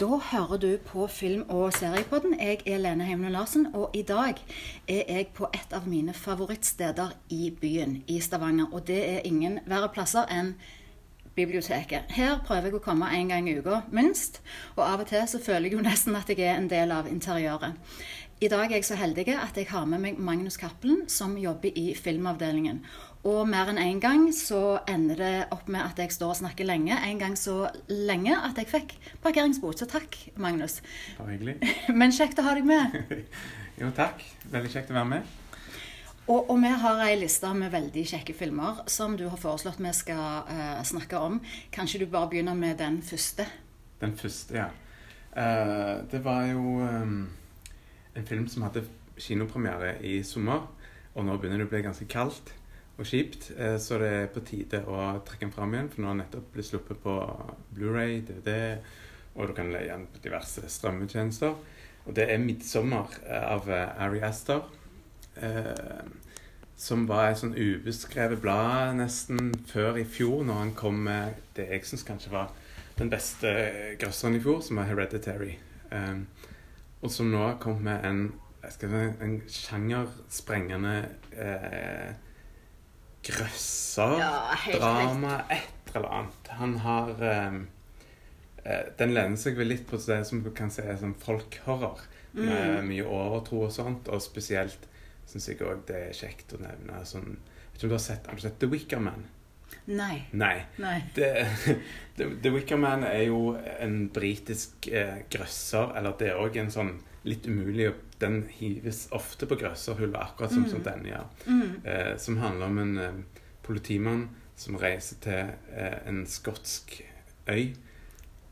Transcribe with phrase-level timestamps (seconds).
[0.00, 2.40] Da hører du på film- og seriepodden.
[2.40, 4.34] Jeg er Lene Heimlund Larsen, og i dag
[4.88, 8.66] er jeg på et av mine favorittsteder i byen, i Stavanger.
[8.72, 10.54] Og det er ingen verre plasser enn
[11.36, 12.08] biblioteket.
[12.08, 14.40] Her prøver jeg å komme en gang i uka, minst.
[14.76, 17.06] Og av og til så føler jeg jo nesten at jeg er en del av
[17.06, 17.76] interiøret.
[18.40, 21.76] I dag er jeg så heldig at jeg har med meg Magnus Cappelen, som jobber
[21.76, 22.86] i filmavdelingen.
[23.28, 26.38] Og mer enn én en gang så ender det opp med at jeg står og
[26.38, 26.96] snakker lenge.
[27.04, 29.76] En gang så lenge at jeg fikk parkeringsbot.
[29.76, 30.78] Så takk, Magnus.
[31.18, 31.58] Var hyggelig.
[32.00, 32.94] Men kjekt å ha deg med.
[33.80, 34.22] jo, takk.
[34.48, 35.34] Veldig kjekt å være med.
[36.30, 39.92] Og, og vi har ei liste med veldig kjekke filmer som du har foreslått vi
[39.98, 41.36] skal uh, snakke om.
[41.74, 43.44] Kanskje du bare begynner med den første?
[44.00, 44.70] Den første, ja.
[45.34, 47.28] Uh, det var jo um,
[48.16, 48.86] en film som hadde
[49.20, 50.64] kinopremiere i sommer.
[51.12, 52.54] Og nå begynner det å bli ganske kaldt
[53.00, 55.90] og kjipt, eh, så det er på tide å trekke den fram igjen.
[55.92, 57.16] For nå har den nettopp blitt sluppet på
[57.76, 58.78] Blu-ray, DVD,
[59.34, 61.54] og du kan leie den på diverse strømmetjenester.
[62.06, 64.62] Og det er 'Midtsommer' av eh, Ari Aster.
[65.36, 66.04] Eh,
[66.76, 71.68] som var et sånn ubeskrevet blad nesten før i fjor, når han kom med det
[71.68, 72.54] jeg syns kanskje var
[72.96, 73.52] den beste
[74.00, 75.56] grøsseren i fjor, som var 'Hereditary'.
[75.92, 76.16] Eh,
[77.02, 78.32] og som nå har kommet med en,
[79.20, 82.14] en sjangersprengende eh,
[83.26, 84.30] grøsser, ja,
[84.78, 86.50] drama, et eller annet.
[86.60, 87.58] Han har eh,
[88.98, 92.02] Den lener seg vel litt på det som du kan se som folkhorror.
[92.32, 92.46] Mm.
[92.46, 94.08] Med mye overtro og sånt.
[94.12, 94.86] Og spesielt
[95.30, 97.36] syns jeg òg det er kjekt å nevne sånn
[97.70, 99.22] Vet du om du har sett, har du sett The Wicker Man?
[99.84, 100.24] Nei.
[100.30, 100.64] Nei.
[100.76, 100.98] Nei.
[101.14, 101.30] Det,
[102.16, 105.94] The, The Wicker Man er jo en britisk eh, grøsser.
[105.98, 106.96] Eller det er òg en sånn
[107.28, 110.70] litt umulig Den hives ofte på grøsserhylla, akkurat som, mm.
[110.72, 111.28] som denne gjør.
[111.46, 111.70] Mm.
[111.84, 114.26] Eh, som handler om en eh, politimann
[114.60, 116.98] som reiser til eh, en skotsk
[117.48, 117.70] øy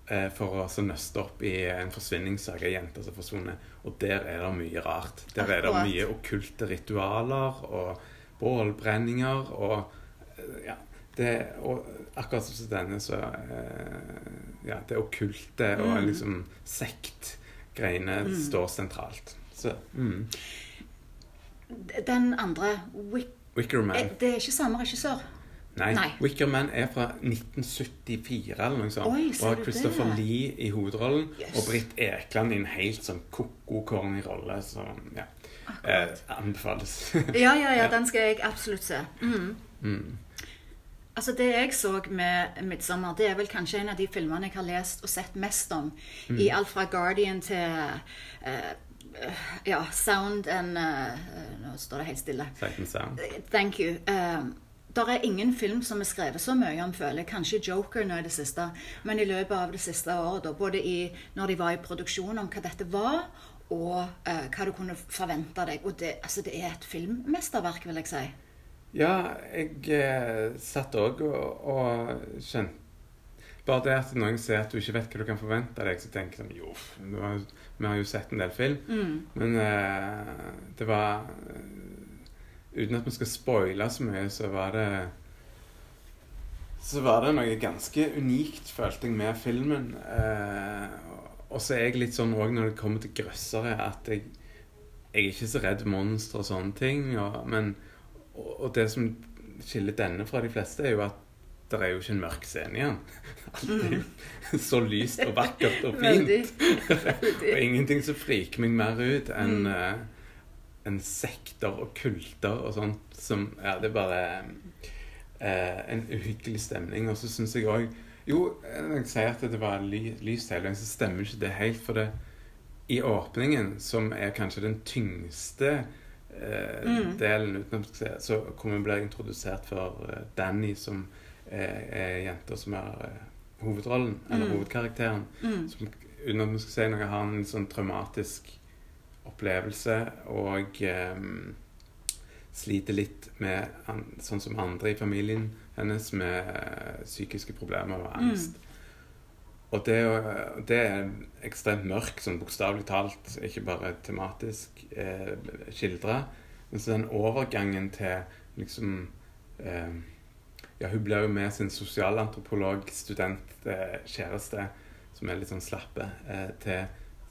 [0.08, 3.66] eh, for å altså, nøste opp i en forsvinningssak av jenter som har forsvunnet.
[3.84, 5.24] Og der er det mye rart.
[5.36, 8.00] Der er det mye okkulte ritualer og
[8.41, 9.76] bålbrenninger og
[10.38, 10.78] eh, ja,
[11.18, 11.32] det,
[11.66, 11.86] og
[12.16, 16.06] akkurat som denne, så eh, Ja, det okkulte og mm.
[16.06, 18.34] liksom sektgreiene mm.
[18.48, 19.36] står sentralt.
[19.54, 20.28] Så mm.
[22.06, 22.78] Den andre
[23.12, 23.96] Wick Wickerman.
[23.96, 25.22] Eh, det er ikke samme regissør?
[25.78, 25.92] Nei.
[25.94, 26.10] Nei.
[26.20, 29.10] Wickerman er fra 1974 eller noe sånt.
[29.10, 30.18] Oi, og har Christopher det?
[30.18, 31.54] Lee i hovedrollen yes.
[31.54, 34.58] og Britt Ekland i en helt sånn ko-ko-corny rolle.
[34.62, 34.86] Så
[35.16, 35.26] ja.
[35.82, 36.96] Eh, anbefales.
[37.34, 37.90] ja, ja, ja.
[37.92, 39.02] Den skal jeg absolutt se.
[39.22, 39.52] Mm.
[39.82, 40.18] Mm.
[41.18, 44.52] Altså Det jeg så med 'Midtsommer', det er vel kanskje en av de filmene jeg
[44.54, 45.92] har lest og sett mest om.
[46.28, 46.38] Mm.
[46.38, 47.90] I alt fra 'Guardian' til
[48.46, 48.70] uh,
[49.66, 51.18] ja, 'Sound and uh,
[51.62, 52.46] Nå står det helt stille.
[52.86, 53.18] Sound.
[53.50, 53.90] Thank you.
[53.90, 54.46] Uh,
[54.96, 57.26] det er ingen film som er skrevet så mye om, føler jeg.
[57.26, 58.70] Kanskje 'Joker' nå i det siste.
[59.02, 62.38] Men i løpet av det siste året, da, både i, når de var i produksjon,
[62.38, 63.24] om hva dette var,
[63.70, 65.80] og hva du kunne forvente deg.
[65.84, 68.28] Og det, altså, det er et filmmesterverk, vil jeg si.
[68.97, 72.87] Ja, jeg eh, satt òg og, og skjønte
[73.69, 76.09] Bare det at noen sier at du ikke vet hva du kan forvente deg, så
[76.09, 76.71] tenker jeg sånn Jo,
[77.21, 77.43] har,
[77.77, 78.78] vi har jo sett en del film.
[78.88, 79.10] Mm.
[79.37, 80.31] Men eh,
[80.78, 81.27] det var
[82.72, 84.88] Uten at vi skal spoile så mye, så var det
[86.88, 89.91] så var det noe ganske unikt, følte jeg, med filmen.
[89.98, 90.93] Eh,
[91.50, 94.22] og så er jeg litt sånn òg når det kommer til grøssere, at jeg,
[95.10, 97.10] jeg er ikke så redd monstre og sånne ting.
[97.19, 97.75] Og, men
[98.38, 99.09] og det som
[99.65, 101.25] skiller denne fra de fleste, er jo at
[101.69, 102.94] det er jo ikke en mørk scene igjen.
[103.59, 104.60] Alt er jo mm.
[104.65, 106.62] så lyst og vakkert og fint.
[107.53, 109.69] og ingenting som friker meg mer ut enn mm.
[109.69, 114.21] uh, en sekter og kulter og sånt som Ja, det er bare
[115.41, 117.10] eh, en uhyggelig stemning.
[117.10, 117.91] Og så syns jeg òg
[118.28, 121.53] Jo, når jeg sier at det var ly, lyst hele veien, så stemmer ikke det
[121.59, 121.82] helt.
[121.84, 122.09] For det
[122.88, 125.87] i åpningen, som er kanskje den tyngste eh,
[126.88, 127.15] mm.
[127.19, 127.84] delen utenom
[128.19, 131.06] Så kommer vi bli introdusert for eh, Danny, som
[131.50, 133.25] er, er jenta som er eh,
[133.65, 134.53] hovedrollen, eller mm.
[134.53, 135.25] hovedkarakteren.
[135.43, 135.69] Mm.
[135.69, 135.88] Som,
[136.24, 138.53] uten at vi skal si noe, har en sånn traumatisk
[139.28, 139.98] opplevelse
[140.33, 141.51] og um,
[142.57, 143.68] sliter litt med,
[144.24, 148.57] sånn som andre i familien hennes, med eh, psykiske problemer og angst.
[148.57, 148.67] Mm.
[149.70, 150.24] Og det,
[150.68, 151.10] det, er
[151.44, 155.36] ekstremt mørk, sånn bokstavelig talt, ikke bare tematisk eh,
[155.74, 156.22] skildra.
[156.70, 158.22] Men så den overgangen til
[158.56, 159.09] liksom
[159.59, 159.92] eh,
[160.78, 164.68] Ja, hun blir jo med sin sosialantropologstudent, eh, kjæreste,
[165.18, 166.86] som er litt sånn slappe, eh, til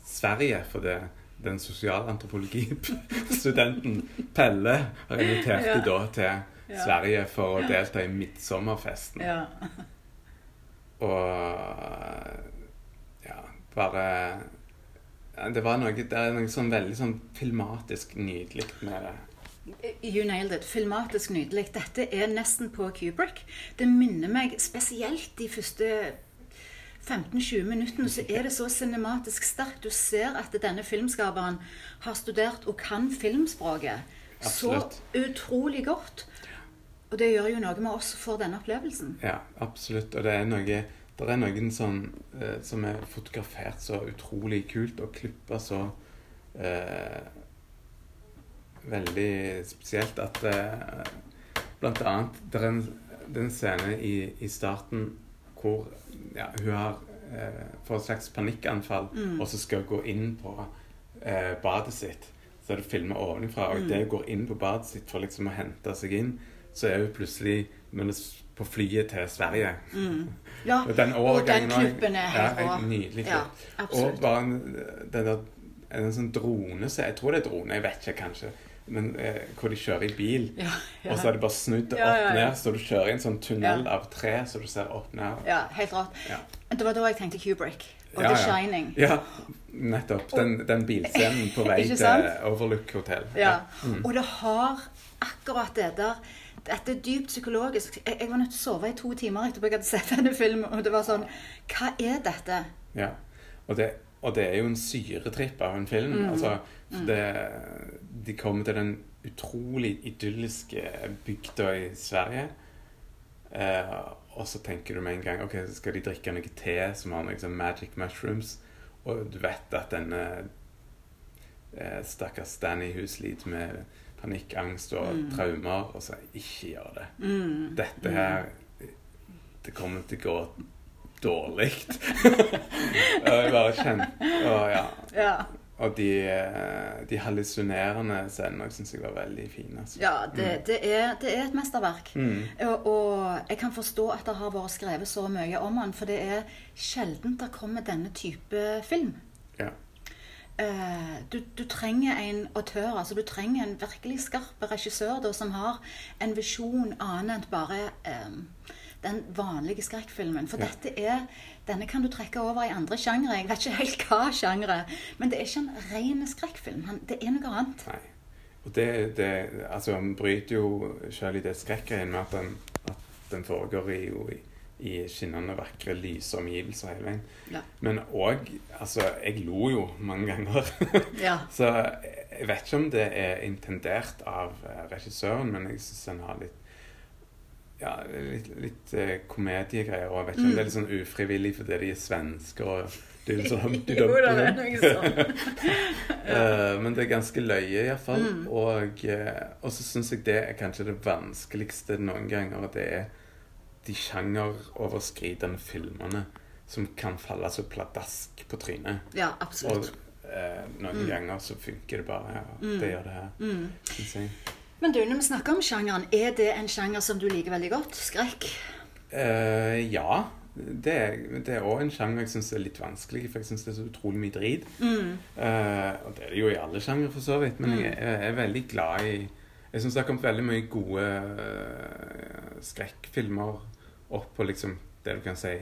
[0.06, 0.64] Sverige.
[0.68, 1.02] For det,
[1.44, 5.74] den sosialantropologistudenten Pelle har invitert ja.
[5.78, 6.26] de da til
[6.74, 6.84] ja.
[6.84, 9.22] Sverige for å delta i midtsommerfesten.
[9.24, 9.46] Ja.
[11.06, 12.34] Og
[13.26, 13.40] ja,
[13.76, 14.06] bare
[15.38, 19.16] ja, Det var noe Det er noe sånn veldig sånn filmatisk nydelig med det.
[20.02, 20.64] You nailed it.
[20.66, 21.68] Filmatisk nydelig.
[21.76, 23.44] Dette er nesten på Kubrick.
[23.78, 25.90] Det minner meg spesielt de første
[27.08, 29.84] 15-20 minuttene så er det så cinematisk sterkt.
[29.84, 31.60] Du ser at denne filmskaperen
[32.04, 34.04] har studert og kan filmspråket
[34.40, 35.00] Absolutt.
[35.14, 36.28] så utrolig godt.
[37.12, 39.18] Og det gjør jo noe med oss for denne opplevelsen.
[39.24, 40.16] Ja, absolutt.
[40.16, 40.64] Og det er noe
[41.18, 42.02] Det er noen sånn
[42.40, 45.80] eh, som er fotografert så utrolig kult og klippa så
[46.60, 47.24] eh,
[48.88, 51.08] veldig spesielt at eh,
[51.82, 52.80] Blant annet det er en,
[53.28, 55.08] det er en scene i, i starten
[55.60, 55.88] hvor
[56.38, 56.96] ja, hun har
[57.34, 59.40] eh, får et slags panikkanfall, Mm.
[59.42, 60.54] og så skal hun gå inn på
[61.22, 62.26] eh, badet sitt.
[62.66, 63.88] Så er det filma ovenfra, og Mm.
[63.90, 66.32] det går inn på badet sitt for liksom å hente seg inn,
[66.78, 67.58] så er hun plutselig
[68.58, 69.76] på flyet til Sverige.
[69.94, 70.28] Mm.
[70.66, 72.78] Ja, Og den og den overgangen klippen er helt ja.
[72.82, 73.26] Nydelig.
[73.28, 73.42] Ja,
[73.86, 74.56] og bare en,
[75.14, 75.44] den der,
[75.96, 78.50] en sånn drone så Jeg tror det er drone, jeg vet ikke kanskje.
[78.88, 80.72] Men eh, hvor de kjører i bil, Ja,
[81.12, 83.86] og så er det bare snudd opp ned, så du kjører i en sånn tunnel
[83.88, 85.46] av tre, så du ser opp ned.
[85.48, 86.18] ja, helt rart.
[86.28, 86.42] Ja.
[86.74, 87.86] Det var da jeg tenkte Kubrick
[88.16, 88.34] og The.
[88.42, 88.90] Shining.
[88.98, 89.20] Ja,
[89.72, 90.32] nettopp.
[90.34, 92.28] Den, den bilscenen på vei til?
[92.50, 93.30] Overlook Hotel.
[93.38, 93.60] Ja.
[93.86, 94.02] Mm.
[94.02, 94.84] Og det har
[95.24, 96.18] akkurat det der
[96.68, 98.00] Dette er dypt psykologisk.
[98.06, 100.34] Jeg, jeg var nødt til å sove i to timer etterpå jeg hadde sett denne
[100.36, 100.68] filmen.
[100.72, 101.26] Og det var sånn
[101.72, 102.60] Hva er dette?
[102.98, 103.14] Ja.
[103.68, 103.92] Og det,
[104.22, 106.16] og det er jo en syretripp av en film.
[106.20, 106.30] Mm.
[106.34, 106.58] Altså,
[107.08, 107.22] det,
[108.26, 108.94] de kommer til den
[109.28, 110.84] utrolig idylliske
[111.26, 112.48] bygda i Sverige.
[113.52, 113.98] Eh,
[114.38, 117.28] og så tenker du med en gang Ok, skal de drikke noe te som har
[117.30, 118.58] liksom magic mushrooms.
[119.08, 120.24] Og du vet at denne
[121.74, 123.80] eh, stakkars Danny hun sliter med
[124.28, 125.32] panikkangst og Mm.
[125.36, 125.96] traumer.
[125.96, 127.06] Og så ikke gjør det.
[127.18, 127.76] Mm.
[127.78, 128.46] Dette her
[129.66, 130.64] Det kommer til å gå
[131.24, 131.72] dårlig.
[133.28, 134.08] og jeg bare kjente
[134.48, 134.84] Og ja.
[135.16, 135.34] Ja.
[135.78, 139.80] Og de, eh, de hallusinerende scenene syns jeg var veldig fine.
[139.84, 140.00] Altså.
[140.02, 142.10] ja det, det, er, det er et mesterverk.
[142.16, 142.40] Mm.
[142.66, 146.10] Og, og jeg kan forstå at det har vært skrevet så mye om han, for
[146.10, 146.42] det er
[146.74, 149.14] sjelden det kommer denne type film.
[149.60, 149.70] Ja.
[150.60, 155.52] Eh, du, du trenger en autør, altså du trenger en virkelig skarp regissør da, som
[155.54, 155.78] har
[156.22, 157.78] en visjon annet enn bare
[158.10, 158.40] eh,
[159.04, 160.48] den vanlige skrekkfilmen.
[160.50, 160.66] For Ja.
[160.72, 161.28] dette er,
[161.68, 163.36] denne kan du trekke over i andre sjangre.
[163.38, 164.80] Jeg vet ikke helt hva sjangre.
[165.20, 166.88] Men det er ikke en ren skrekkfilm.
[167.08, 167.86] Det er noe annet.
[167.92, 168.00] Nei.
[168.66, 168.88] Og det,
[169.18, 169.30] det
[169.70, 172.58] Altså, han bryter jo selv i det skrekkgreiene med at den,
[172.90, 174.42] at den foregår i, jo i,
[174.80, 177.24] i skinnende vakre, lyse omgivelser hele veien.
[177.54, 177.64] Ja.
[177.82, 180.70] Men òg Altså, jeg lo jo mange ganger.
[181.28, 181.40] Ja.
[181.52, 181.72] Så
[182.38, 186.38] jeg vet ikke om det er intendert av eh, regissøren, men jeg syns han har
[186.42, 186.64] litt
[187.82, 190.10] ja, litt, litt eh, komediegreier.
[190.10, 192.98] Og jeg vet ikke om det er litt sånn ufrivillig fordi de er svensker og
[193.28, 195.40] det er sånn, du Jo, det er noe sånt.
[196.28, 198.24] Eh, Men det er ganske løye, iallfall.
[198.24, 198.46] Mm.
[198.48, 199.04] Og,
[199.62, 202.70] og så syns jeg det er kanskje det vanskeligste noen ganger.
[202.72, 203.10] Det er
[203.88, 206.26] de sjangeroverskridende filmene
[206.68, 209.00] som kan falle så pladask på trynet.
[209.16, 209.86] Ja, Og
[210.28, 211.08] eh, noen Mm.
[211.08, 212.34] ganger så funker det bare.
[212.34, 212.80] Ja, Mm.
[212.80, 213.30] Det gjør det her.
[213.40, 213.70] Mm.
[214.14, 214.30] jeg.
[214.82, 217.70] Men du, når vi snakker om sjangeren, er det en sjanger som du liker veldig
[217.72, 217.96] godt?
[217.96, 218.46] Skrekk?
[219.12, 220.24] Eh, ja.
[220.58, 223.64] Det er, det er også en sjanger jeg syns er litt vanskelig, for jeg syns
[223.64, 224.64] det er så utrolig mye drit.
[224.80, 225.18] Mm.
[225.38, 227.84] Eh, og det er det jo i alle sjangere, for så vidt, men Mm.
[227.84, 229.30] jeg er, er veldig glad i
[229.74, 233.60] Jeg syns det har kommet veldig mye gode eh, skrekkfilmer
[234.10, 235.56] opp på liksom det du kan si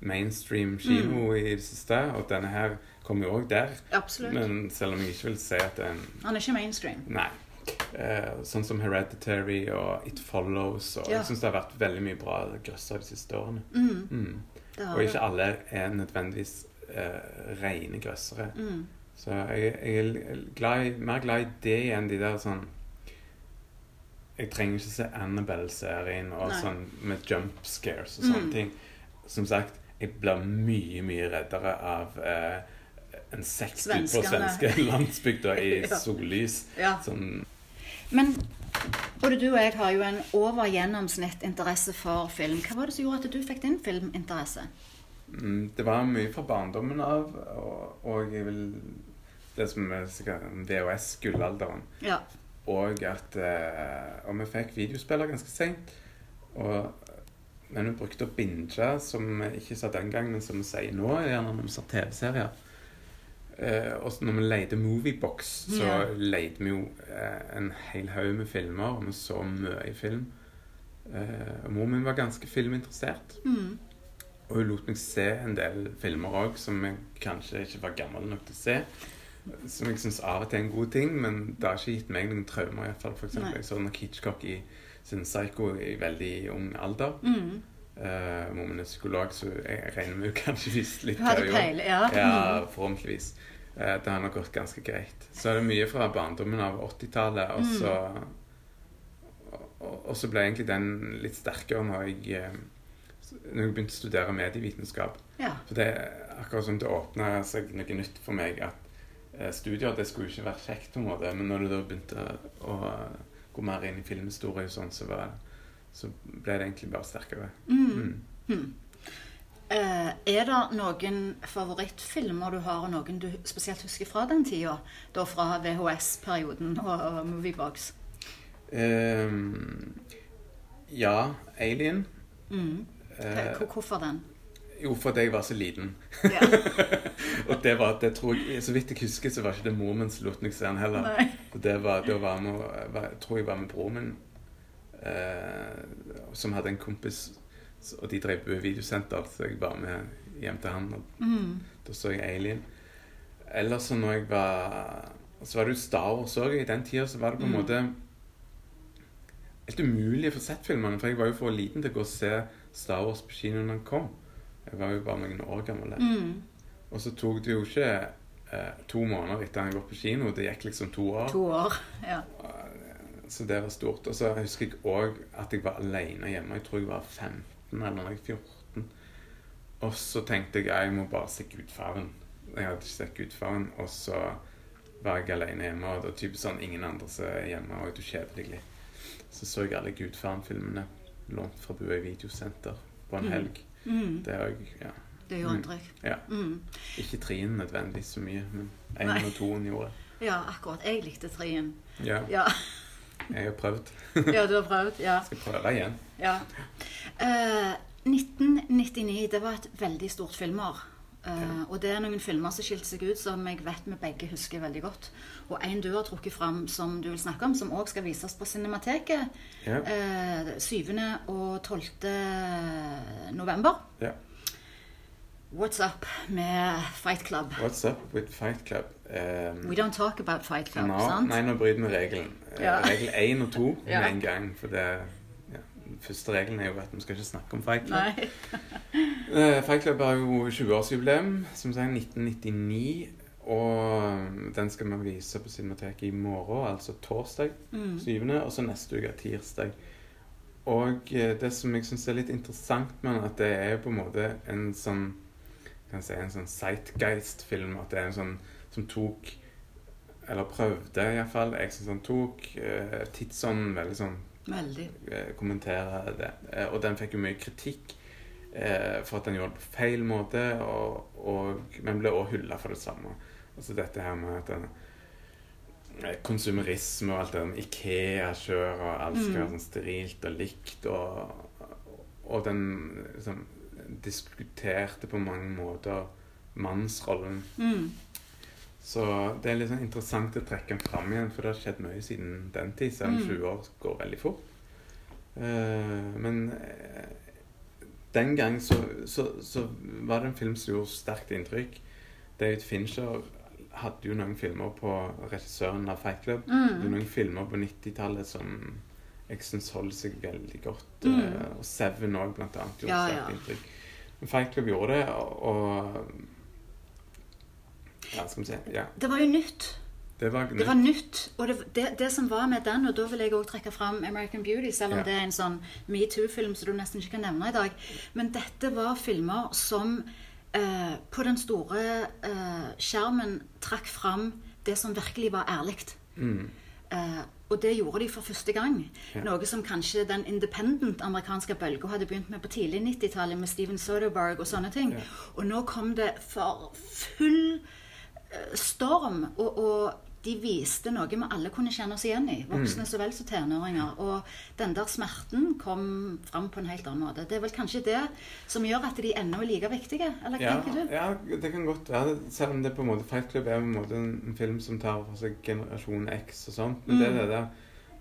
[0.00, 1.36] mainstream kino Mm.
[1.36, 3.68] i det siste, og denne her kommer jo òg der.
[3.92, 4.32] Absolutt.
[4.34, 7.02] Men selv om jeg ikke vil si at det er en Han er ikke mainstream.
[7.06, 7.28] Nei.
[7.94, 10.96] Eh, sånn som Hereditary og It Follows.
[10.96, 11.16] Og Ja.
[11.18, 13.62] Jeg syns det har vært veldig mye bra grøsser de siste årene.
[13.74, 14.08] Mm.
[14.10, 14.42] Mm.
[14.96, 17.20] Og ikke alle er nødvendigvis eh,
[17.62, 18.50] rene grøssere.
[18.56, 18.86] Mm.
[19.16, 22.66] Så jeg, jeg er glad i, mer glad i det enn de der sånn
[24.42, 26.58] Jeg trenger ikke se Annabelle-serien og Nei.
[26.64, 28.52] sånn med jump scares og sånne Mm.
[28.52, 28.70] ting.
[29.30, 32.62] Som sagt, jeg blir mye, mye reddere av eh,
[33.32, 35.98] en sekt ute på svenske landsbygda i Ja.
[35.98, 36.64] sollys.
[36.76, 36.96] Ja.
[37.04, 37.44] Sånn
[38.10, 38.34] Men
[39.22, 42.58] både du og jeg har jo en over gjennomsnitt interesse for film.
[42.66, 44.66] Hva var det som gjorde at du fikk din filminteresse?
[45.32, 48.74] Mm, Det var mye fra barndommen av, og, og jeg vil
[49.56, 50.06] Det som er
[50.66, 51.82] VHS-gullalderen.
[52.00, 52.18] Ja.
[52.70, 55.90] Og at eh, Og vi fikk videospiller ganske seint.
[57.72, 60.92] Men vi brukte å binge, som vi ikke sa den gang, men som vi sier
[60.92, 62.50] nå, gjerne når vi ser TV-serier.
[63.62, 65.96] Eh, og når vi leide Moviebox, så Ja.
[66.14, 70.26] leide vi jo eh, en hel haug med filmer, og vi så mye film.
[71.14, 73.38] Eh, og mor min var ganske filminteressert.
[73.44, 73.78] Mm.
[74.50, 78.28] Og hun lot meg se en del filmer òg som jeg kanskje ikke var gammel
[78.28, 78.76] nok til å se.
[79.66, 82.10] Som jeg syns av og til er en god ting, men det har ikke gitt
[82.14, 82.84] meg noen traumer.
[82.84, 83.14] i hvert fall.
[83.18, 84.60] For eksempel, jeg så nok Hitchcock i
[85.04, 87.16] sin Psycho i veldig ung alder.
[87.22, 87.62] Mm.
[87.96, 91.82] Uh, Mormonen er psykolog, så jeg regner med hun kanskje visste litt hva hun gjorde.
[91.84, 91.98] ja.
[92.14, 92.68] Ja, Mm.
[92.70, 93.34] forhåpentligvis.
[93.76, 95.26] Uh, det har nok gått ganske greit.
[95.32, 97.74] Så er det mye fra barndommen av 80-tallet, og Mm.
[97.78, 98.24] så
[99.82, 100.86] og, og så ble egentlig den
[101.22, 102.54] litt sterkere når jeg eh,
[103.52, 105.18] når jeg begynte å studere medievitenskap.
[105.40, 105.54] ja.
[105.66, 108.81] For det er akkurat som det åpna seg noe nytt for meg at
[109.42, 111.80] eh, studier det skulle jo ikke være kjekt, på en måte, men når du da
[111.82, 112.26] begynte
[112.64, 112.78] å
[113.52, 115.34] gå mer inn i filmhistorie og sånn, så, var,
[115.92, 117.50] så ble det egentlig bare sterkere.
[117.68, 117.90] Mm.
[117.90, 118.14] Mm.
[118.48, 118.70] Hmm.
[119.72, 121.18] Eh, er det noen
[121.48, 124.78] favorittfilmer du har, og noen du spesielt husker fra den tida?
[125.16, 127.92] Da fra VHS-perioden og, og Moviebox?
[128.72, 129.94] Ehm,
[130.92, 132.06] ja, Alien.
[132.50, 132.84] Mm.
[133.18, 134.20] Eh, Hvorfor den?
[134.82, 135.94] Jo, fordi jeg var så liten.
[136.24, 136.40] Ja.
[137.50, 139.78] og det var, at det tror jeg, Så vidt jeg husker, så var ikke det
[139.78, 141.02] mor min som lot meg se den heller.
[141.02, 141.28] Nei.
[141.54, 142.58] Og det var, da var med,
[142.92, 144.10] var, jeg tror jeg var med broren min,
[145.02, 145.84] eh,
[146.32, 147.32] som hadde en kompis,
[147.98, 151.60] og de drev på videosenter, så jeg var med hjem til han, og Mm.
[151.86, 152.62] da så jeg Alien.
[153.54, 155.12] Ellers så når jeg var
[155.44, 156.52] Så var det jo Star Wars òg.
[156.60, 157.58] I den tida så var det på en Mm.
[157.60, 157.94] måte
[159.66, 162.00] helt umulig å få sett filmene, for jeg var jo for liten til å gå
[162.00, 162.30] og se
[162.72, 164.08] Star Wars på kino når den kom.
[164.70, 165.94] Jeg var jo bare noen år gammel.
[165.98, 166.42] Mm.
[166.92, 167.86] Og så tok det jo ikke
[168.52, 170.30] eh, to måneder etter han gått på kino.
[170.36, 171.28] Det gikk liksom to år.
[171.32, 171.78] To år.
[172.06, 172.20] Ja.
[173.32, 174.06] Så det var stort.
[174.06, 176.58] Og så husker jeg òg at jeg var alene hjemme.
[176.60, 178.88] Jeg tror jeg var 15 eller 14.
[179.82, 182.10] Og så tenkte jeg jeg må bare se Gudfaren.
[182.54, 183.70] Jeg hadde ikke sett Gudfaren.
[183.80, 184.18] Og så
[185.02, 187.96] var jeg alene hjemme, og det var typisk sånn ingen andre som er hjemme, og
[187.96, 188.68] du kjeder deg litt.
[189.32, 190.84] Så så jeg alle Gudfaren-filmene
[191.34, 192.76] lånt fra Buøy videosenter
[193.10, 193.32] på en Mm.
[193.32, 193.58] helg.
[193.58, 193.71] Mm.
[193.84, 194.90] Det er òg ja.
[195.30, 195.80] Det gjorde Mm.
[196.04, 196.14] ja.
[196.28, 196.60] Mm.
[196.98, 198.70] Ikke trien nødvendigvis så mye, men
[199.00, 199.90] én og toen gjorde.
[200.20, 200.78] Ja, akkurat.
[200.84, 201.74] Jeg likte trien.
[202.04, 202.42] Ja, Ja.
[203.30, 203.92] jeg har prøvd.
[204.34, 205.00] ja, du har prøvd?
[205.00, 205.20] Ja.
[205.26, 205.94] Skal prøve igjen.
[206.18, 206.34] ja.
[207.22, 207.72] Uh,
[208.04, 210.82] 1999, det var et veldig stort filmår.
[211.26, 214.26] Eh, og det er noen filmer som skilte seg ut, som jeg vet vi begge
[214.32, 215.10] husker veldig godt.
[215.50, 218.34] Og en du har trukket fram som du vil snakke om, som òg skal vises
[218.34, 219.28] på Cinemateket
[219.66, 219.78] Ja.
[219.78, 220.90] uh, 7.
[221.28, 221.82] og 12.
[223.32, 223.78] november.
[224.00, 224.10] ja.
[225.54, 227.52] What's up med Fight Club?
[227.60, 228.84] What's up with Fight Club?
[229.10, 231.28] Um, We don't talk about Fight Club, no, sant?
[231.28, 232.30] nei, nå bryter vi regelen.
[232.56, 232.80] Eh, Ja.
[232.80, 234.00] Regel én og to Ja.
[234.00, 234.56] med en gang.
[234.58, 234.78] For det
[235.52, 238.00] ja, Den første regelen er jo at vi skal ikke snakke om Fight Club.
[238.00, 238.28] Nei.
[239.32, 243.08] Eh, Fight Club har jo 20-årsjubileum, som sagt 1999.
[243.42, 247.98] Og den skal vi vise på Cinemateket i morgen, altså torsdag Mm.
[247.98, 249.70] 7., og så neste uke tirsdag.
[250.66, 253.88] Og eh, det som jeg syns er litt interessant med den, at det er på
[253.90, 255.14] en måte en sånn
[255.90, 257.74] kan jeg si, en sånn Sightgeist-film.
[257.80, 258.38] At det er en sånn
[258.70, 259.32] som tok
[260.28, 261.52] Eller prøvde iallfall.
[261.58, 264.14] Jeg syns han tok eh, tidsånden veldig sånn
[264.46, 264.86] Veldig.
[265.10, 266.30] eh, kommentere det.
[266.52, 267.96] Eh, og den fikk jo mye kritikk
[269.04, 272.68] for at den gjorde det på feil måte, og, og, men ble også hylla for
[272.74, 273.14] det samme.
[273.56, 274.66] Altså dette her med at den
[276.04, 279.40] eh, konsumerisme og alt det der Ikea-kjør og alt skal Mm.
[279.40, 281.32] være sånn sterilt og likt, og,
[282.24, 282.62] og den
[283.14, 283.42] liksom
[284.04, 286.06] diskuterte på mange måter
[286.54, 287.42] mannsrollen.
[287.58, 287.90] Mm.
[288.82, 289.04] Så
[289.42, 292.00] det er litt sånn interessant å trekke den fram igjen, for det har skjedd mye
[292.02, 292.92] siden den tid.
[292.96, 293.28] Selv om Mm.
[293.28, 294.40] 20 år går veldig fort.
[295.36, 297.06] Uh, men eh,
[298.14, 298.76] den gang så,
[299.08, 299.66] så, så
[300.08, 301.78] var det en film som gjorde sterkt inntrykk.
[302.40, 303.22] David Fincher
[303.82, 304.90] hadde jo noen filmer på
[305.30, 306.42] regissøren av Fight Club.
[306.50, 306.82] Mm.
[306.92, 308.74] noen filmer på 90-tallet som
[309.30, 311.06] jeg syns holder seg veldig godt.
[311.06, 311.20] Mm.
[311.22, 313.30] eh, og Seven òg, blant annet, gjorde Ja, sterkt ja.
[313.36, 313.62] inntrykk.
[314.20, 315.62] Men Fight Club gjorde det, og, og
[318.12, 318.58] Ja, skal vi se.
[318.74, 319.70] Ja, Det var jo nytt.
[320.22, 321.20] Det var Det var nytt.
[321.38, 324.04] Og det, det, det som var med den, og da vil jeg òg trekke fram
[324.06, 325.04] American Beauty, selv om Ja.
[325.08, 325.58] det er en sånn
[325.90, 327.74] metoo-film som du nesten ikke kan nevne i dag.
[328.14, 329.98] Men dette var filmer som
[330.54, 331.82] eh, på den store
[332.24, 334.32] eh, skjermen trakk fram
[334.66, 335.76] det som virkelig var ærlig.
[336.16, 336.50] Mm.
[336.92, 338.78] Eh, og det gjorde de for første gang.
[339.14, 339.20] Ja.
[339.26, 343.78] Noe som kanskje den independent amerikanske bølga hadde begynt med på tidlig 90-tallet, med Steven
[343.78, 344.92] Soderberg og sånne ting.
[344.96, 345.02] Ja.
[345.36, 347.58] Og nå kom det for full
[348.30, 352.44] eh, storm, og, og de viste noe vi alle kunne kjenne oss igjen i.
[352.48, 353.98] Voksne så vel som tenåringer.
[353.98, 354.22] Og
[354.56, 357.24] den der smerten kom fram på en helt annen måte.
[357.28, 358.08] Det er vel kanskje det
[358.46, 360.94] som gjør at de ennå er like viktige, eller Ja, tenker du?
[360.94, 362.16] ja, det kan godt være.
[362.30, 364.78] Selv om det på en måte Fight Club er på en måte en, film som
[364.78, 366.86] tar for seg generasjon X og sånt.
[366.86, 367.16] Men det Mm.
[367.16, 367.46] er det der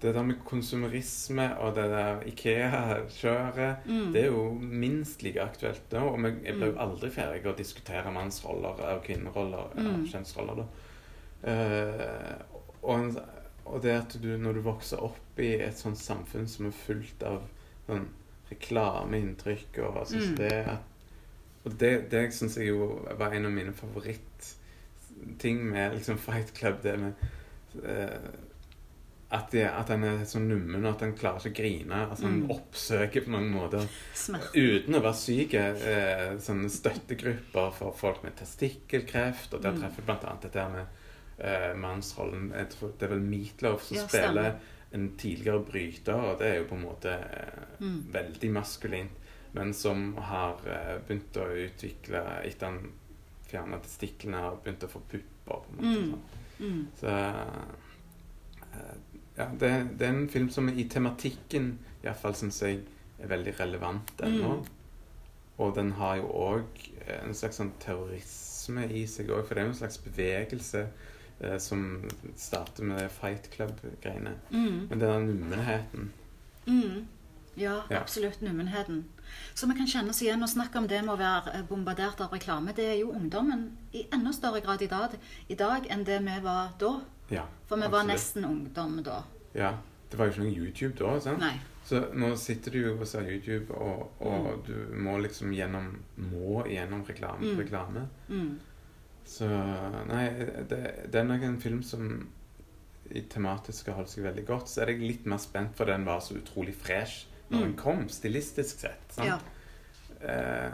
[0.02, 4.12] det der med konsumerisme og det der Ikea-kjøret, Mm.
[4.14, 6.00] det er jo minst like aktuelt nå.
[6.14, 6.78] Og jeg blir jo Mm.
[6.80, 10.06] aldri ferdig å diskutere mannsroller og kvinneroller, og Mm.
[10.08, 10.64] kjønnsroller, da.
[11.44, 12.36] Eh,
[12.82, 13.16] og, en,
[13.66, 17.24] og det at du, når du vokser opp i et sånt samfunn som er fullt
[17.24, 17.42] av
[17.88, 18.08] sånn
[18.52, 20.36] reklameinntrykk og altså, Mm.
[20.38, 20.88] det at
[21.64, 26.80] Og det, det syns jeg jo var en av mine favorittting med liksom Fight Club.
[26.82, 27.14] Det med
[27.86, 28.32] uh,
[29.32, 32.00] at, det, at han er så nummen og at han klarer ikke å grine.
[32.10, 32.50] Altså Han Mm.
[32.52, 33.86] oppsøker på mange måter
[34.18, 34.58] Smerte.
[34.58, 39.54] uten å være syk uh, sånne støttegrupper for folk med testikkelkreft.
[39.54, 39.82] Og der Mm.
[39.84, 40.36] treffer bl.a.
[40.42, 40.86] dette her med
[41.44, 42.52] eh, mannsrollen.
[42.70, 44.60] Tror Det er vel Meatloaf som Ja, spiller
[44.94, 48.00] en tidligere bryter, og det er jo på en måte eh, Mm.
[48.14, 49.12] veldig maskulint.
[49.54, 52.92] Men som har eh, begynt å utvikle Etter han
[53.48, 55.28] fjerna testiklene, har begynt å få pupper.
[55.46, 56.12] på en måte Mm.
[56.12, 56.22] sånn.
[56.62, 56.88] Mm.
[57.00, 58.96] Så eh,
[59.38, 62.84] ja, det, det er en film som i tematikken iallfall syns jeg
[63.22, 64.54] er veldig relevant ennå.
[64.62, 64.66] Mm.
[65.62, 66.86] Og den har jo òg
[67.22, 71.10] en slags sånn terrorisme i seg òg, for det er jo en slags bevegelse eh,
[71.60, 72.04] som
[72.38, 74.36] starter med det Fight Club-greiene.
[74.52, 74.88] Mm.
[74.90, 76.12] Men den nummenheten
[76.68, 77.06] Mm.
[77.56, 77.98] Ja, Ja.
[78.00, 78.42] absolutt.
[78.42, 79.04] Nummenheten.
[79.54, 82.22] Så vi kan kjenne oss igjen og snakke om det med å være eh, bombardert
[82.22, 82.74] av reklame.
[82.76, 85.10] Det er jo ungdommen i enda større grad i dag,
[85.50, 87.02] i dag enn det vi var da.
[87.32, 89.24] Ja, For vi var nesten ungdom da.
[89.56, 89.74] Ja,
[90.12, 91.20] Det var jo ikke noe YouTube da.
[91.20, 91.40] sant?
[91.40, 91.60] Nei.
[91.86, 96.64] Så nå sitter du jo og ser YouTube, og, og du må liksom gjennom må
[96.68, 97.40] gjennom reklame.
[97.42, 97.58] Mm.
[97.60, 98.08] reklame.
[98.30, 98.60] Mm.
[99.26, 99.48] Så
[100.08, 100.26] nei,
[100.70, 100.80] det,
[101.12, 102.28] det er nok en film som
[103.12, 104.70] i tematisk har holdt seg veldig godt.
[104.72, 107.64] Så er jeg litt mer spent, for den var så utrolig fresh når Mm.
[107.66, 109.10] den kom, stilistisk sett.
[109.12, 109.28] sant?
[109.28, 109.40] Ja.
[110.22, 110.72] Eh,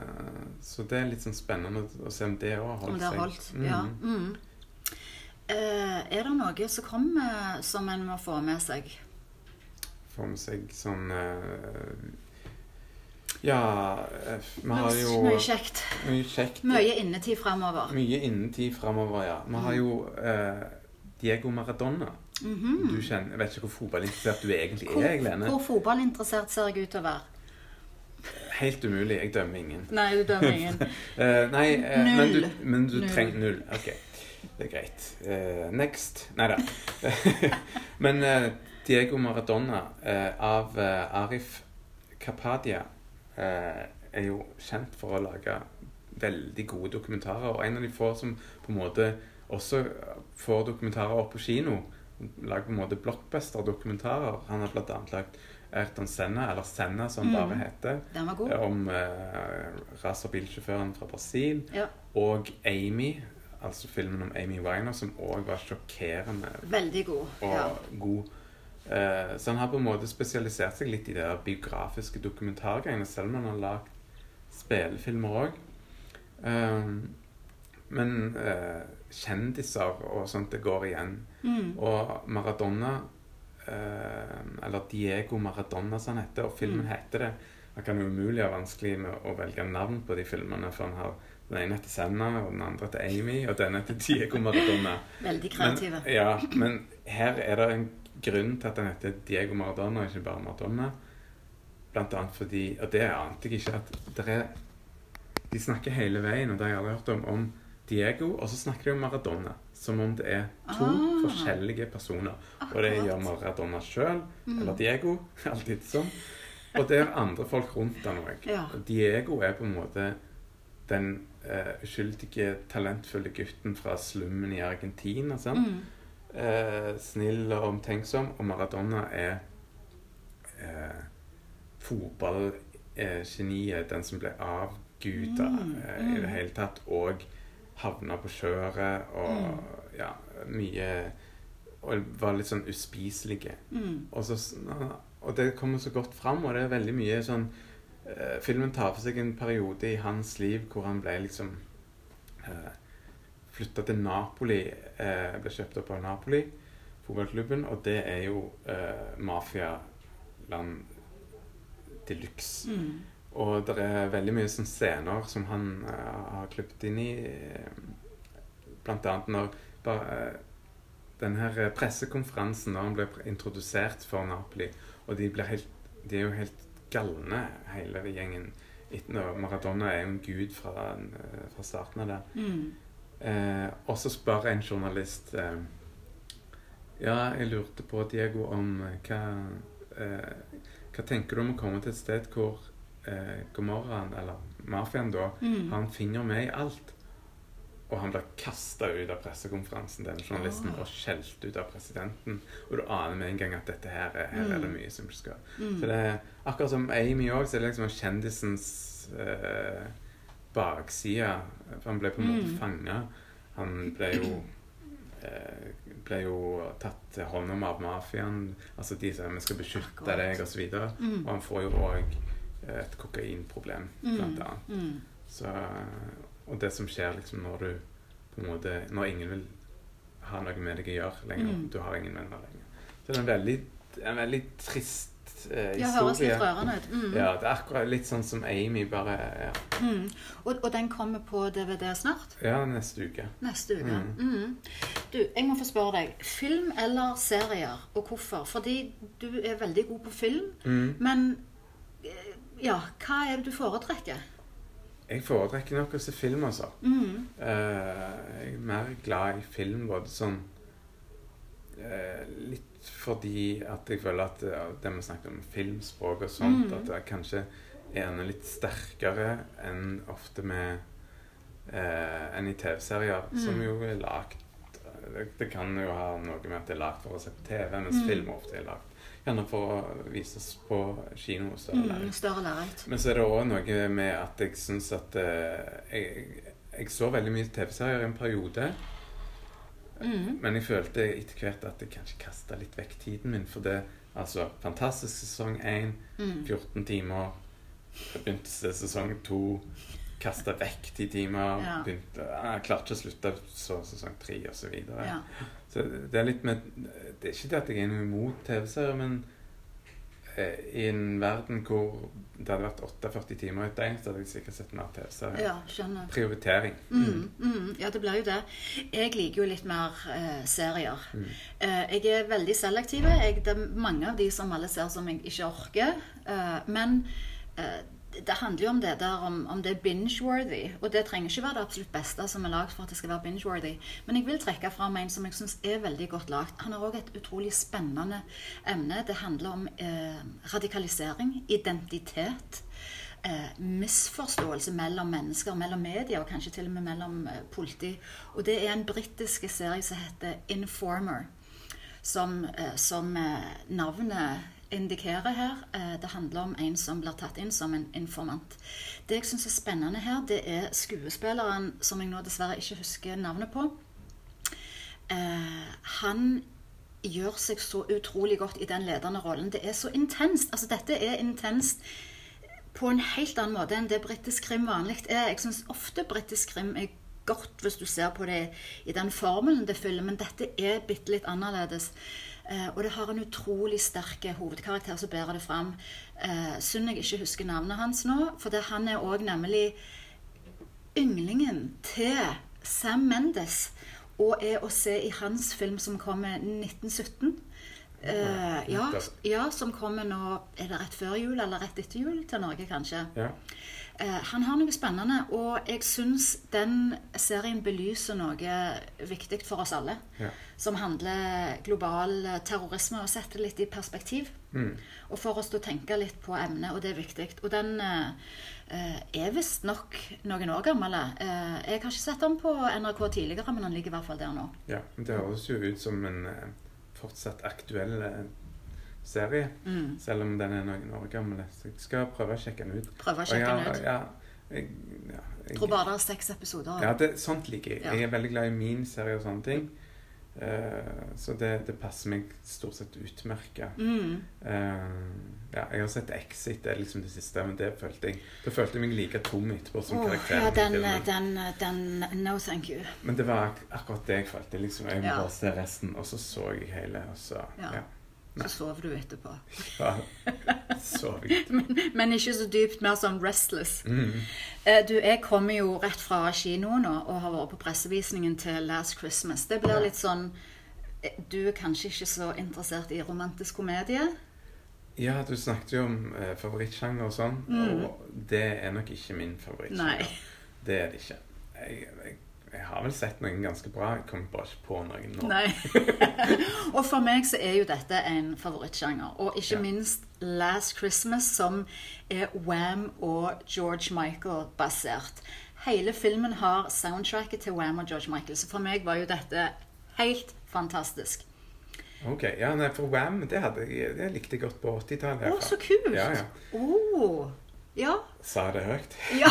[0.62, 3.18] så det er litt sånn spennende å, se om det òg har holdt seg.
[3.18, 3.48] holdt.
[3.56, 3.66] Mm.
[3.66, 3.80] Ja.
[4.04, 4.36] Mm.
[5.50, 8.90] Eh, er det noe som kommer som en må få med seg?
[10.14, 12.08] Får med seg sånn eh,
[13.44, 15.84] Ja, eh, vi har jo Mye kjekt.
[16.10, 16.64] mye kjekt.
[16.64, 17.92] Mye innetid framover.
[17.94, 19.36] Mye innetid framover, ja.
[19.48, 20.64] Vi har jo eh,
[21.22, 22.12] Diego Maradona.
[22.42, 22.88] Mhm.
[22.96, 25.46] Du kjenner, Jeg vet ikke hvor fotballinteressert du egentlig Hvor, er, Lene.
[25.50, 27.22] hvor fotballinteressert ser jeg ut til å være?
[28.60, 29.18] Helt umulig.
[29.22, 29.88] Jeg dømmer ingen.
[29.92, 30.82] Nei, du dømmer ingen.
[31.18, 32.50] Eh, nei, eh, men du, Null.
[32.64, 33.10] men du Null.
[33.10, 33.62] trenger null.
[33.74, 33.88] Ok,
[34.58, 35.08] det er greit.
[35.26, 36.28] Eh, next.
[36.38, 36.58] Nei da.
[38.06, 38.50] men eh,
[38.88, 41.62] Diego Maradona eh, av Arif
[42.20, 42.84] Kapadia
[43.38, 45.60] er jo kjent for å lage
[46.20, 47.52] veldig gode dokumentarer.
[47.56, 49.12] Og en av de få som på en måte
[49.50, 49.84] også
[50.36, 51.78] får dokumentarer opp på kino.
[52.42, 54.40] Lager på en måte blockbuster-dokumentarer.
[54.48, 54.98] Han har bl.a.
[55.12, 55.38] lagd
[55.78, 57.34] Erton Senna, eller Senna som Mm.
[57.36, 58.00] bare heter.
[58.14, 58.52] Den var god.
[58.54, 59.68] Om eh,
[60.04, 61.62] racerbilsjåføren fra Brasil.
[61.74, 61.86] Ja.
[62.16, 63.22] Og Amy,
[63.62, 67.26] altså filmen om Amy Winer, som òg var sjokkerende Veldig god.
[67.42, 67.68] og Ja.
[68.00, 68.24] god.
[68.90, 73.28] Eh, så han har på en måte spesialisert seg litt i de biografiske dokumentargreiene, selv
[73.30, 73.90] om han har lagd
[74.58, 75.58] spillefilmer òg.
[77.90, 81.14] men eh, kjendiser og sånt, det går igjen.
[81.44, 81.70] Mm.
[81.80, 82.98] Og Maradona
[83.68, 86.92] eh, Eller Diego Maradona, som han heter, og filmen Mm.
[86.92, 87.32] heter det.
[87.76, 91.14] Han kan umulig ha vanskelig med å velge navn på de filmene, for han har
[91.50, 94.98] den ene heter Senna, og den andre heter Amy, og den heter Diego Maradona.
[95.24, 96.02] Veldig kreative.
[96.04, 97.86] Men, ja, men her er det en
[98.24, 100.90] grunn til at han heter Diego Maradona, ikke bare Maradona.
[101.94, 104.44] Blant annet fordi Og det ante jeg ikke at det er
[105.52, 107.54] De snakker hele veien, og det har jeg aldri hørt om, om
[107.90, 109.54] Diego, og så snakker de om Maradona.
[109.74, 110.44] Som om det er
[110.78, 111.22] to Ah.
[111.24, 112.34] forskjellige personer.
[112.74, 114.60] Og det gjør Maradona sjøl, Mm.
[114.60, 116.10] eller Diego, alltid sånn.
[116.76, 118.46] Og det er andre folk rundt han òg.
[118.46, 118.66] Ja.
[118.86, 120.14] Diego er på en måte
[120.90, 125.38] den uh, uskyldige, talentfulle gutten fra slummen i Argentina.
[125.38, 125.60] sant?
[125.60, 125.80] Mm.
[126.34, 129.38] Eh, snill og omtenksom, og Maradona er
[130.60, 131.04] eh,
[131.80, 136.14] fotballgeniet, den som ble avguda Mm, mm.
[136.14, 136.34] i det mm.
[136.34, 137.14] hele tatt, og
[137.78, 139.64] havna på kjøret og
[139.98, 140.10] ja,
[140.50, 141.12] mye
[141.88, 143.54] Og var litt sånn uspiselige.
[143.70, 144.08] Mm.
[144.12, 144.58] Og, så,
[145.22, 147.46] og det kommer så godt fram, og det er veldig mye sånn
[148.10, 151.54] eh, Filmen tar for seg en periode i hans liv hvor han ble liksom
[152.50, 152.74] eh,
[153.58, 154.62] Flytta til Napoli.
[155.02, 156.44] Eh, ble kjøpt opp av Napoli,
[157.08, 160.84] fotballklubben, og det er jo eh, mafialand
[162.08, 162.70] de luxe.
[162.70, 162.92] Mm.
[163.38, 167.12] Og det er veldig mye sånn scener som han eh, har klippet inn i.
[168.86, 169.50] Blant annet når
[169.86, 170.38] bare, eh,
[171.22, 174.70] den her pressekonferansen da han ble introdusert for Napoli.
[175.08, 175.70] Og de, blir helt,
[176.06, 177.44] de er jo helt galne,
[177.74, 178.52] hele gjengen.
[179.38, 182.20] Maradona er jo en gud fra, eh, fra starten av det.
[182.40, 182.87] Mm.
[183.20, 185.58] Eh, og så spør en journalist eh,
[187.02, 189.22] Ja, jeg lurte på, Diego, om eh, hva
[189.98, 190.60] eh,
[190.94, 192.60] Hva tenker du om å komme til et sted hvor
[193.08, 194.38] eh, Gomorraen, eller
[194.70, 195.70] mafiaen da, Mm.
[195.72, 196.94] har en finger med i alt?
[197.90, 200.82] Og han blir kasta ut av pressekonferansen, den journalisten, oh.
[200.84, 202.42] og skjelt ut av presidenten.
[202.70, 204.74] Og du aner med en gang at dette her, er- her er det Mm.
[204.76, 205.80] mye som skal Mm.
[205.80, 209.88] Så det er akkurat som Amy òg, så er det liksom kjendisens eh,
[210.58, 211.32] bakside.
[211.86, 212.58] Han ble på en måte Mm.
[212.62, 213.00] fanga.
[213.58, 214.32] Han ble jo
[215.24, 215.74] eh,
[216.06, 216.38] ble jo
[216.80, 218.56] tatt hånd om av mafiaen.
[218.78, 220.18] Altså de som skal beskytte Akkurat.
[220.22, 220.90] deg, og så.
[221.00, 221.26] Mm.
[221.26, 222.18] Og han får jo òg
[222.68, 224.70] et kokainproblem, blant annet.
[224.70, 225.02] Mm.
[225.28, 225.52] Så,
[226.48, 227.70] og det som skjer liksom når du
[228.36, 229.46] på en måte Når ingen vil
[230.30, 231.54] ha noe med deg å gjøre lenger.
[231.58, 231.68] Mm.
[231.74, 232.66] Du har ingen venner lenger.
[233.04, 233.58] Så det er en veldig,
[234.04, 235.14] en veldig trist
[235.52, 236.88] eh, Ja, høres litt rørende ut.
[236.92, 237.14] Mm.
[237.16, 240.10] Ja, det er akkurat litt sånn som Amy, bare ja, Mm.
[240.46, 242.36] Og, og den kommer på DVD snart?
[242.42, 243.26] ja neste uke.
[243.42, 244.00] Neste uke.
[244.18, 244.30] Mm.
[244.30, 244.58] Mm.
[245.14, 246.16] Du, jeg må få spørre deg.
[246.24, 248.44] Film eller serier, og hvorfor?
[248.46, 250.96] Fordi du er veldig god på film, Mm.
[251.00, 251.38] men
[252.04, 252.34] eh,
[252.64, 254.18] ja, hva er det du foretrekker?
[255.10, 256.66] Jeg foretrekker nok å se film, altså.
[256.84, 256.90] Eh,
[257.40, 260.40] jeg er mer glad i film, både sånn
[261.80, 264.40] eh, Litt fordi at jeg føler at
[264.82, 266.74] det vi snakket om filmspråk og sånt, Mm.
[266.78, 267.46] at det er kanskje
[267.94, 270.80] gjerne litt sterkere enn ofte med
[271.74, 273.64] eh, enn i TV-serier, som Mm.
[273.64, 274.38] jo er lagt
[275.14, 277.44] det, det kan jo ha noe med at det er lagt for å se på
[277.48, 278.08] TV, mens Mm.
[278.08, 278.64] film ofte er
[279.26, 281.56] gjerne for å vises på kino.
[281.58, 281.88] større Mm.
[281.90, 282.88] lerret.
[282.88, 286.44] Men så er det òg noe med at jeg syns at eh, jeg,
[286.78, 288.74] jeg så veldig mye TV-serier i en periode.
[290.02, 290.40] Mm.
[290.42, 293.46] Men jeg følte etter hvert at jeg kanskje kasta litt vekk tiden min.
[293.50, 293.82] For det
[294.18, 296.44] altså fantastisk sesong 1, Mm.
[296.48, 297.32] 14 timer.
[298.14, 299.40] Begynte sesong 2,
[300.22, 301.62] kasta vekk 10 timer.
[301.64, 301.76] Ja.
[301.86, 304.60] Begynte, jeg klarte ikke å slutte, så sesong 3 osv.
[304.62, 305.06] Så, videre.
[305.06, 305.20] Ja.
[305.74, 306.62] så det er litt med
[307.22, 309.24] Det er ikke det at jeg er noe imot TV-serier, men
[310.38, 314.30] i en verden hvor det hadde vært 48 timer i et døgn, så hadde jeg
[314.30, 315.40] sikkert sett mer TV-serier.
[315.98, 316.06] ja.
[316.14, 316.76] Prioritering.
[316.90, 318.38] Mm, mm, ja, det blir jo det.
[318.94, 321.08] Jeg liker jo litt mer eh, serier.
[321.18, 321.26] Mm.
[321.66, 323.10] Eh, jeg er veldig selektiv.
[323.10, 325.98] Det er mange av de som alle ser som jeg ikke orker.
[326.30, 327.00] Eh, men
[327.58, 327.82] eh,
[328.26, 330.72] det handler jo om det der om, om det er binge-worthy.
[330.82, 333.10] Og det trenger ikke være det absolutt beste som er lagd for at det skal
[333.10, 333.74] være binge-worthy.
[334.06, 336.54] Men jeg vil trekke fram en som jeg syns er veldig godt lagd.
[336.66, 338.22] Han har òg et utrolig spennende
[338.68, 339.04] emne.
[339.08, 340.22] Det handler om eh,
[340.54, 342.64] radikalisering, identitet.
[343.26, 347.98] Eh, misforståelse mellom mennesker, mellom media og kanskje til og med mellom eh, politi.
[348.36, 351.28] Og det er en britisk serie som heter Informer
[352.08, 354.40] som, eh, som eh, navnet
[354.72, 355.56] indikerer her.
[355.74, 358.58] Eh, det handler om en som blir tatt inn som en informant.
[359.08, 363.16] Det jeg syns er spennende her, det er skuespilleren som jeg nå dessverre ikke husker
[363.16, 363.70] navnet på.
[365.12, 366.44] Eh, han
[367.08, 369.52] gjør seg så utrolig godt i den ledende rollen.
[369.52, 370.52] Det er så intenst.
[370.52, 371.84] Altså, dette er intenst
[372.78, 375.30] på en helt annen måte enn det britisk krim vanlig er.
[375.32, 376.92] Jeg syns ofte britisk krim er
[377.28, 378.48] godt hvis du ser på det
[378.86, 381.92] i den formelen det fyller, men dette er bitte litt annerledes.
[382.52, 385.74] Eh, og det har en utrolig sterk hovedkarakter som bærer det fram.
[386.24, 389.76] Eh, synd jeg ikke husker navnet hans nå, for han er òg nemlig
[390.98, 392.18] ynglingen til
[392.64, 393.72] Sam Mendes.
[394.18, 397.36] Og er å se i hans film som kommer 1917.
[398.02, 398.92] Eh, ja,
[399.26, 402.68] ja, som kommer nå Er det rett før jul eller rett etter jul til Norge,
[402.70, 403.08] kanskje?
[403.18, 403.32] Ja.
[403.98, 408.58] Uh, han har noe spennende, og jeg syns den serien belyser noe
[409.10, 409.96] viktig for oss alle.
[410.22, 410.30] Ja.
[410.58, 414.30] Som handler global eh, terrorisme, og setter litt i perspektiv.
[414.54, 414.76] Mm.
[415.10, 417.28] Og får oss til å tenke litt på emnet, og det er viktig.
[417.42, 418.14] Og den uh,
[418.70, 419.98] er visstnok
[420.30, 421.00] noen år gammel.
[421.18, 424.38] Jeg har ikke sett den på NRK tidligere, men den ligger i hvert fall der
[424.38, 424.46] nå.
[424.70, 424.86] ja.
[424.98, 426.26] Det høres jo ut som en
[426.98, 428.22] fortsatt aktuell eh,
[429.08, 429.50] serie.
[429.66, 429.98] Mm.
[430.00, 431.44] Selv om den er noen år gammel.
[431.56, 432.92] Så jeg skal prøve å sjekke den ut.
[433.00, 433.84] Prøve å sjekke den ut.
[433.86, 433.98] Ja,
[434.52, 434.70] jeg,
[435.12, 436.84] ja, jeg, tror bare det er seks episoder.
[436.84, 437.86] Ja, det, sånt liker jeg.
[437.86, 437.96] Ja.
[437.96, 439.68] Jeg er veldig glad i min serie og sånne ting.
[440.42, 443.72] Eh, så det, det passer meg stort sett utmerka.
[443.78, 444.20] Mm.
[444.46, 448.20] Uh, ja, jeg har sett Exit, det er liksom det siste, men det følte jeg
[448.46, 450.44] Da følte jeg meg like tom etterpå som oh, karakteren.
[450.44, 452.82] ja, den, den, den No thank you.
[453.02, 454.62] Men det var ak akkurat det jeg følte.
[454.62, 455.20] Liksom, jeg må Ja.
[455.24, 457.74] bare se resten, og så så jeg hele, og så Ja.
[457.80, 457.82] Ja.
[458.42, 459.34] Så sover du etterpå.
[459.80, 459.96] ja.
[461.24, 461.50] Vidt.
[461.98, 463.80] Men ikke så dypt, mer sånn restless.
[463.88, 464.14] Mm.
[464.66, 468.68] Eh, Du, jeg kommer jo rett fra kinoen nå og har vært på pressevisningen til
[468.70, 469.46] Last Christmas.
[469.50, 470.30] Det blir litt sånn
[471.04, 474.08] eh, Du er kanskje ikke så interessert i romantisk komedie?
[474.98, 477.84] Ja, du snakket jo om eh, favorittsjanger og sånn, Mm.
[477.86, 480.08] og det er nok ikke min favorittsjanger.
[480.66, 481.18] Det er det ikke.
[481.58, 482.18] Jeg, jeg,
[482.58, 483.94] jeg har vel sett noen ganske bra.
[483.96, 485.28] Jeg kommer bare ikke på noen nå.
[485.30, 485.46] Nei.
[486.78, 489.16] og for meg så er jo dette en favorittsjanger.
[489.22, 489.62] Og ikke Ja.
[489.64, 491.66] minst Last Christmas, som
[492.10, 495.22] er Wham og George Michael-basert.
[495.68, 499.50] Hele filmen har soundtracket til Wham og George Michael, så for meg var jo dette
[499.98, 501.24] helt fantastisk.
[502.06, 505.32] Ok, ja, nei, For Wham det, jeg, det likte jeg godt på 80-tallet.
[505.34, 505.90] Å, så kult!
[505.98, 506.26] Ja, ja.
[506.54, 507.32] Å,
[507.78, 507.94] ja.
[508.26, 508.96] Sa det høyt?
[509.22, 509.30] ja.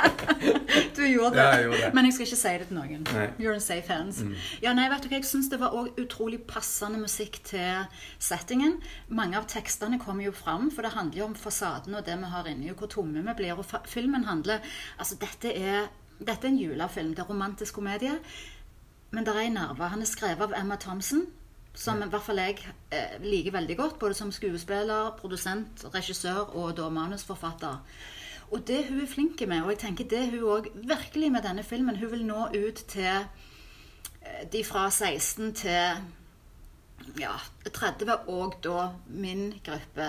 [0.96, 1.42] du gjorde det.
[1.42, 1.90] Ja, jeg gjorde det.
[1.94, 3.04] Men jeg skal ikke si det til noen.
[3.12, 3.26] Nei.
[3.28, 3.40] Mm.
[3.42, 4.20] You're in safe hands.
[4.62, 7.84] Ja, nei, vet du hva, Jeg syns det var også utrolig passende musikk til
[8.18, 8.78] settingen.
[9.08, 12.30] Mange av tekstene kommer jo fram, for det handler jo om fasaden og det vi
[12.34, 13.58] har inni, og hvor tomme vi blir.
[13.58, 14.64] Og filmen handler
[14.98, 17.12] Altså, dette er, dette er en julefilm.
[17.14, 18.16] Det er romantisk komedie.
[19.10, 19.90] Men det er en nerve.
[19.90, 21.26] Han er skrevet av Emma Thompson,
[21.74, 22.58] som i hvert fall jeg
[22.90, 23.98] eh, liker veldig godt.
[23.98, 27.78] Både som skuespiller, produsent, regissør og da manusforfatter.
[28.50, 31.62] Og det hun er flink med, og jeg tenker det hun òg virkelig med denne
[31.62, 33.06] filmen Hun vil nå ut til
[34.22, 36.02] eh, de fra 16 til
[37.18, 37.32] ja,
[37.66, 40.08] 30, og da min gruppe.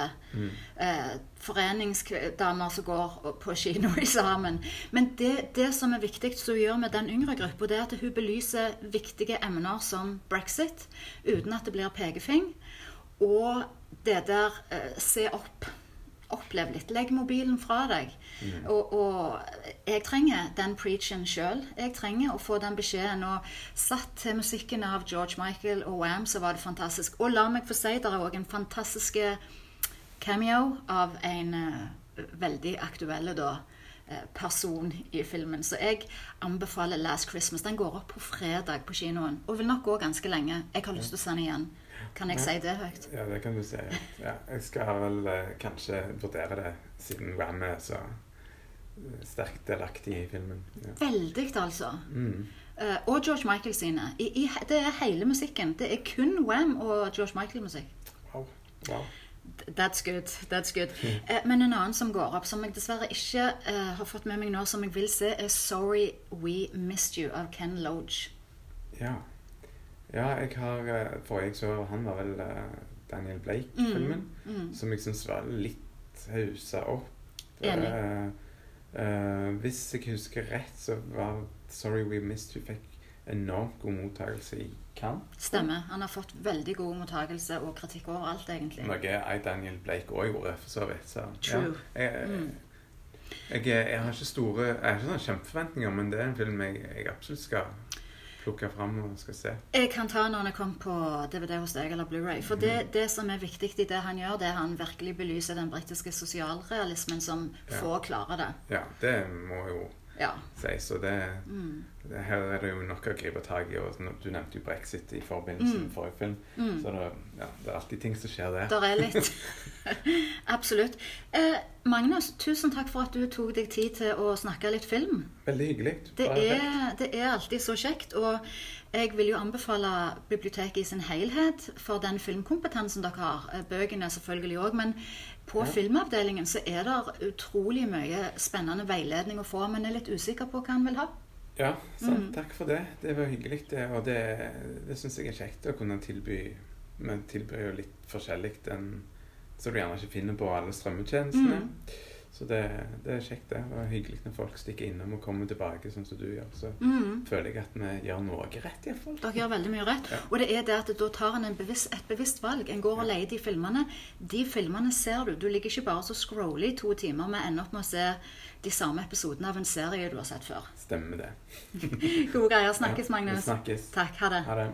[0.76, 1.12] Eh,
[1.42, 4.62] foreningsdamer som går på kino sammen.
[4.92, 7.86] Men det, det som er viktig som hun gjør med den yngre gruppa, det er
[7.88, 10.88] at hun belyser viktige emner som brexit,
[11.26, 12.52] uten at det blir pekefing.
[13.22, 13.64] Og
[14.06, 15.70] det der eh, se opp.
[16.52, 16.90] Opplev litt.
[16.92, 18.12] Legg mobilen fra deg.
[18.68, 21.62] Og, og jeg trenger den preachen sjøl.
[21.78, 23.24] Jeg trenger å få den beskjeden.
[23.24, 23.48] Og
[23.80, 27.16] satt til musikken av George Michael og Wham, så var det fantastisk.
[27.24, 29.22] Og la meg få si, det er òg en fantastisk
[30.20, 33.54] cameo av en uh, veldig aktuell da,
[34.12, 35.64] eh, person i filmen.
[35.64, 36.04] Så jeg
[36.44, 37.64] anbefaler Last Christmas.
[37.64, 39.40] Den går opp på fredag på kinoen.
[39.48, 40.66] Og vil nok gå ganske lenge.
[40.74, 41.70] Jeg har lyst til å se den igjen.
[42.16, 43.08] Kan jeg si det høyt?
[43.14, 43.80] Ja, det kan du si.
[44.20, 50.18] Ja, jeg skal vel eh, kanskje vurdere det, siden Wham er så eh, sterkt delaktig
[50.24, 50.64] i filmen.
[50.84, 50.98] Ja.
[51.06, 51.94] Veldig, altså.
[52.12, 52.48] Mm.
[52.82, 54.02] Eh, og George Michael sine.
[54.20, 55.76] I, i, det er hele musikken.
[55.80, 57.86] Det er kun Wham og George Michael-musikk.
[58.34, 58.48] Wow.
[58.90, 59.04] wow.
[59.78, 60.28] That's good.
[60.50, 60.90] that's good.
[61.30, 64.38] Eh, men en annen som går opp, som jeg dessverre ikke eh, har fått med
[64.38, 68.32] meg nå, som jeg vil se, er 'Sorry We Missed You' av Ken Loge.
[69.00, 69.14] Ja.
[70.14, 72.64] Ja, jeg har eh, For jeg så Han var vel eh,
[73.12, 74.74] Daniel Blake-filmen, Mm.
[74.74, 77.08] som jeg syns var litt hausa opp.
[77.62, 77.88] Enig.
[77.92, 78.30] Uh,
[79.02, 82.88] uh, hvis jeg husker rett, så var 'Sorry We Missed You' fikk
[83.28, 85.22] enormt god mottakelse i Cannes.
[85.38, 85.74] Stemmer.
[85.90, 88.88] Han har fått veldig god mottakelse og kritikk overalt, egentlig.
[88.88, 91.06] Noe jeg Daniel Blake òg gjorde, for så vidt.
[91.10, 91.76] Så, True.
[91.96, 92.52] Ja, jeg, Mm.
[93.52, 96.62] jeg, jeg har ikke store Jeg har ikke sånne kjempeforventninger, men det er en film
[96.62, 97.64] jeg, jeg absolutt skal
[98.44, 99.54] plukke fram og skal se.
[99.74, 100.96] Jeg kan ta når den kommer på
[101.32, 102.42] DVD hos deg eller Blu-ray.
[102.44, 105.56] For det, det som er viktig i det han gjør, det er han virkelig belyser
[105.60, 107.78] den britiske sosialrealismen som Ja.
[107.78, 108.54] få klarer det.
[108.70, 109.82] Ja, det må jo
[110.20, 110.30] Ja.
[110.56, 110.68] si.
[110.80, 111.14] Så det,
[111.48, 111.84] Mm.
[112.10, 113.78] det, her er det jo nok å gripe tak i.
[113.78, 115.94] Og du nevnte jo brexit i forbindelse med Mm.
[115.94, 116.36] forrige film.
[116.58, 116.82] Mm.
[116.84, 118.68] Så det, ja, det er alltid ting som skjer der.
[118.68, 119.32] Der er litt.
[120.48, 120.98] Absolutt.
[121.34, 125.26] Eh, Magnus, tusen takk for at du tok deg tid til å snakke litt film.
[125.48, 125.96] Veldig hyggelig.
[126.18, 128.14] Det er, det er alltid så kjekt.
[128.14, 128.40] Og
[128.94, 129.90] jeg vil jo anbefale
[130.30, 133.50] biblioteket i sin helhet for den filmkompetansen dere har.
[133.54, 134.74] Eh, Bøkene selvfølgelig òg.
[134.78, 134.94] Men
[135.52, 135.66] på Ja.
[135.66, 139.68] filmavdelingen så er det utrolig mye spennende veiledning å få.
[139.68, 141.08] Men jeg er litt usikker på hva han vil ha.
[141.60, 142.30] Ja, sant.
[142.30, 142.34] Mm.
[142.34, 142.80] Takk for det.
[143.02, 143.66] Det var hyggelig.
[143.70, 144.20] Det, og det,
[144.88, 146.40] det syns jeg er kjekt å kunne tilby.
[147.02, 149.02] Vi tilbyr jo litt forskjellig enn
[149.62, 151.58] så du gjerne ikke finner på alle strømmetjenestene.
[151.62, 151.92] Mm.
[152.32, 152.62] Så det,
[153.04, 153.60] det er kjekt, det.
[153.76, 156.46] Og hyggelig når folk stikker innom og kommer tilbake, sånn som du gjør.
[156.56, 157.26] Så Mm.
[157.28, 159.18] føler jeg at vi gjør noe rett, iallfall.
[159.20, 160.08] Dere gjør veldig mye rett.
[160.12, 160.18] Ja.
[160.32, 162.70] Og det er det at da tar en en bevisst, et bevisst valg.
[162.70, 163.86] En går og leier de filmene.
[164.22, 165.36] De filmene ser du.
[165.36, 168.14] Du ligger ikke bare så scroller i to timer, men ender opp med å se
[168.64, 170.64] de samme episodene av en serie du har sett før.
[170.78, 171.30] Stemmer det.
[172.34, 172.72] Gode greier.
[172.80, 173.44] Snakkes, Magnus.
[173.46, 173.92] Vi snakkes.
[173.92, 174.16] Takk.
[174.24, 174.42] Ha det.
[174.48, 174.70] Ha det.